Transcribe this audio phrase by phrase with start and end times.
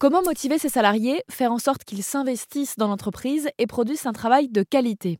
[0.00, 4.48] Comment motiver ses salariés, faire en sorte qu'ils s'investissent dans l'entreprise et produisent un travail
[4.48, 5.18] de qualité?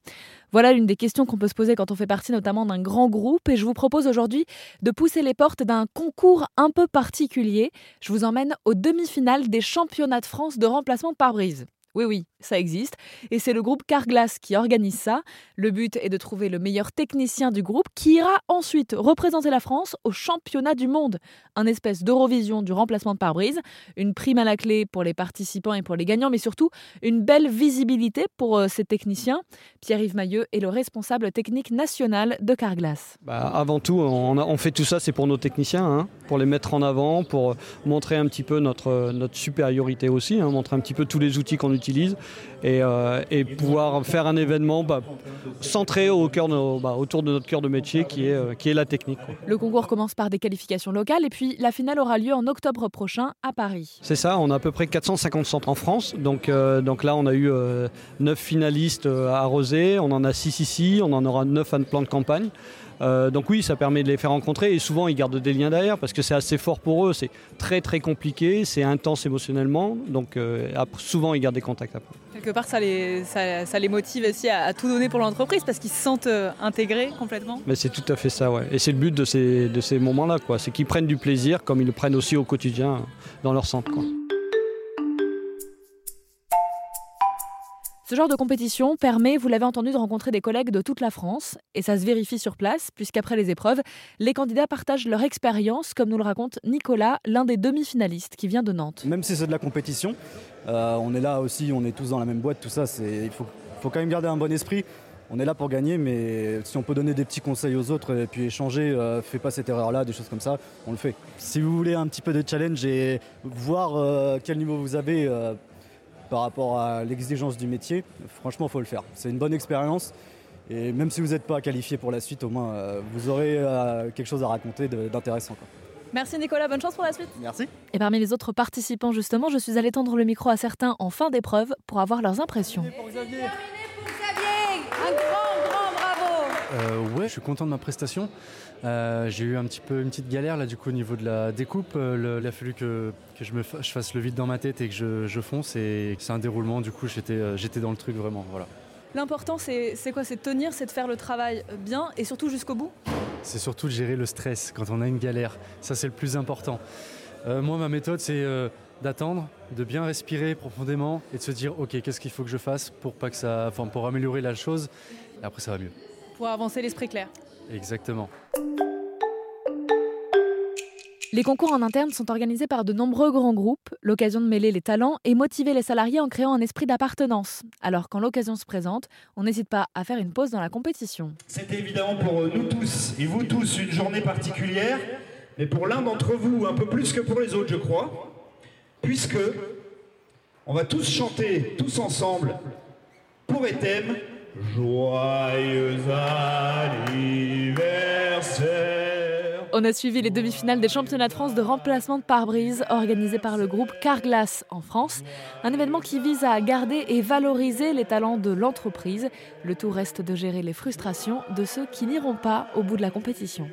[0.53, 3.11] Voilà l'une des questions qu'on peut se poser quand on fait partie notamment d'un grand
[3.11, 4.47] groupe et je vous propose aujourd'hui
[4.81, 7.73] de pousser les portes d'un concours un peu particulier.
[8.01, 11.67] Je vous emmène aux demi-finales des championnats de France de remplacement par brise.
[11.95, 12.95] Oui, oui, ça existe.
[13.31, 15.23] Et c'est le groupe Carglass qui organise ça.
[15.57, 19.61] Le but est de trouver le meilleur technicien du groupe qui ira ensuite représenter la
[19.61, 21.19] France au championnat du monde.
[21.57, 23.61] Un espèce d'Eurovision du remplacement de pare-brise.
[23.97, 26.71] Une prime à la clé pour les participants et pour les gagnants, mais surtout
[27.03, 29.41] une belle visibilité pour euh, ces techniciens.
[29.81, 33.17] Pierre-Yves Mailleux est le responsable technique national de Carglass.
[33.23, 36.75] Bah, avant tout, on, fait tout ça, c'est pour nos techniciens, hein, pour les mettre
[36.75, 40.95] en avant, pour montrer un petit peu notre, notre supériorité aussi, hein, montrer un petit
[40.95, 42.17] peu tous les outils qu'on utilise
[42.65, 45.01] euh, et, pouvoir faire un événement bah,
[45.61, 46.49] centré au cœur
[46.81, 49.19] bah, autour de notre cœur de métier qui est, euh, qui est la technique.
[49.47, 52.89] Le concours commence par des qualifications locales et puis la finale aura lieu en octobre
[52.89, 53.99] prochain à Paris.
[54.03, 56.15] C'est ça, on a à peu près 450 centres en France.
[56.19, 57.51] Donc, euh, donc là, on a eu
[58.21, 62.03] 9 finalistes à Rosé, on en a 6 ici, on en aura 9 à plan
[62.03, 62.51] de campagne.
[63.01, 65.71] Euh, donc oui, ça permet de les faire rencontrer et souvent ils gardent des liens
[65.71, 69.97] derrière parce que c'est assez fort pour eux, c'est très très compliqué, c'est intense émotionnellement,
[70.07, 72.15] donc euh, souvent ils gardent des contacts après.
[72.35, 75.91] Quelque part ça les, ça, les motive aussi à, tout donner pour l'entreprise parce qu'ils
[75.91, 77.61] se sentent euh, intégrés complètement.
[77.67, 78.67] Mais c'est tout à fait ça, ouais.
[78.71, 80.59] Et c'est le but de ces, de ces moments-là, quoi.
[80.59, 82.99] C'est qu'ils prennent du plaisir comme ils le prennent aussi au quotidien
[83.43, 83.91] dans leur centre.
[83.91, 84.05] Quoi.
[88.11, 91.13] Ce genre de compétition permet, vous l'avez entendu, de rencontrer des collègues de toute la
[91.13, 93.81] France, et ça se vérifie sur place, puisqu'après les épreuves,
[94.19, 98.65] les candidats partagent leur expérience, comme nous le raconte Nicolas, l'un des demi-finalistes qui vient
[98.65, 99.05] de Nantes.
[99.05, 100.17] Même si c'est de la compétition,
[100.67, 103.31] euh, on est là aussi, on est tous dans la même boîte, tout ça, il
[103.31, 103.47] faut,
[103.81, 104.85] quand même garder un bon esprit.
[105.31, 108.23] On est là pour gagner, mais si on peut donner des petits conseils aux autres
[108.23, 110.59] et puis échanger, euh, fais pas cette erreur-là, des choses comme ça,
[110.89, 111.15] on le fait.
[111.39, 115.29] Si vous voulez un petit peu de challenge et voir euh, quel niveau vous avez,
[116.31, 118.05] par rapport à l'exigence du métier,
[118.41, 119.03] franchement, il faut le faire.
[119.15, 120.15] C'est une bonne expérience.
[120.71, 123.59] Et même si vous n'êtes pas qualifié pour la suite, au moins, euh, vous aurez
[123.59, 125.57] euh, quelque chose à raconter d'intéressant.
[126.13, 127.29] Merci Nicolas, bonne chance pour la suite.
[127.41, 127.69] Merci.
[127.93, 131.11] Et parmi les autres participants, justement, je suis allée tendre le micro à certains en
[131.11, 132.85] fin d'épreuve pour avoir leurs impressions.
[132.97, 133.43] Pour Xavier.
[133.43, 136.45] Un grand, grand bravo.
[136.75, 138.29] Euh, je suis content de ma prestation.
[138.85, 141.25] Euh, j'ai eu un petit peu une petite galère là du coup au niveau de
[141.25, 141.95] la découpe.
[141.97, 144.89] Euh, il a fallu que, je, me je fasse le vide dans ma tête et
[144.89, 146.81] que je, je fonce et c'est un déroulement.
[146.81, 148.45] Du coup, j'étais, euh, j'étais dans le truc vraiment.
[148.51, 148.67] Voilà.
[149.15, 150.23] L'important, c'est, quoi?
[150.23, 152.93] C'est de tenir, c'est de faire le travail bien et surtout jusqu'au bout?
[153.43, 155.57] C'est surtout de gérer le stress quand on a une galère.
[155.81, 156.79] Ça, c'est le plus important.
[157.47, 158.45] moi, ma méthode, c'est
[159.03, 162.59] d'attendre, de bien respirer profondément et de se dire ok, qu'est-ce qu'il faut que je
[162.59, 164.89] fasse pour, pas que ça, enfin, pour améliorer la chose?
[165.43, 165.91] Et après, ça va mieux.
[166.41, 167.29] Pour avancer l'esprit clair.
[167.71, 168.31] Exactement.
[171.35, 174.81] Les concours en interne sont organisés par de nombreux grands groupes, l'occasion de mêler les
[174.81, 177.61] talents et motiver les salariés en créant un esprit d'appartenance.
[177.83, 181.35] Alors quand l'occasion se présente, on n'hésite pas à faire une pause dans la compétition.
[181.47, 184.99] C'est évidemment pour nous tous et vous tous une journée particulière,
[185.59, 188.33] mais pour l'un d'entre vous un peu plus que pour les autres, je crois,
[189.03, 189.37] puisque
[190.67, 192.59] on va tous chanter tous ensemble
[193.47, 194.17] pour Etem
[194.75, 196.01] Joyeux
[197.09, 203.39] anniversaire On a suivi les demi-finales des championnats de France de remplacement de pare-brise organisés
[203.39, 205.23] par le groupe Carglass en France.
[205.63, 209.29] Un événement qui vise à garder et valoriser les talents de l'entreprise.
[209.63, 213.03] Le tout reste de gérer les frustrations de ceux qui n'iront pas au bout de
[213.03, 213.69] la compétition.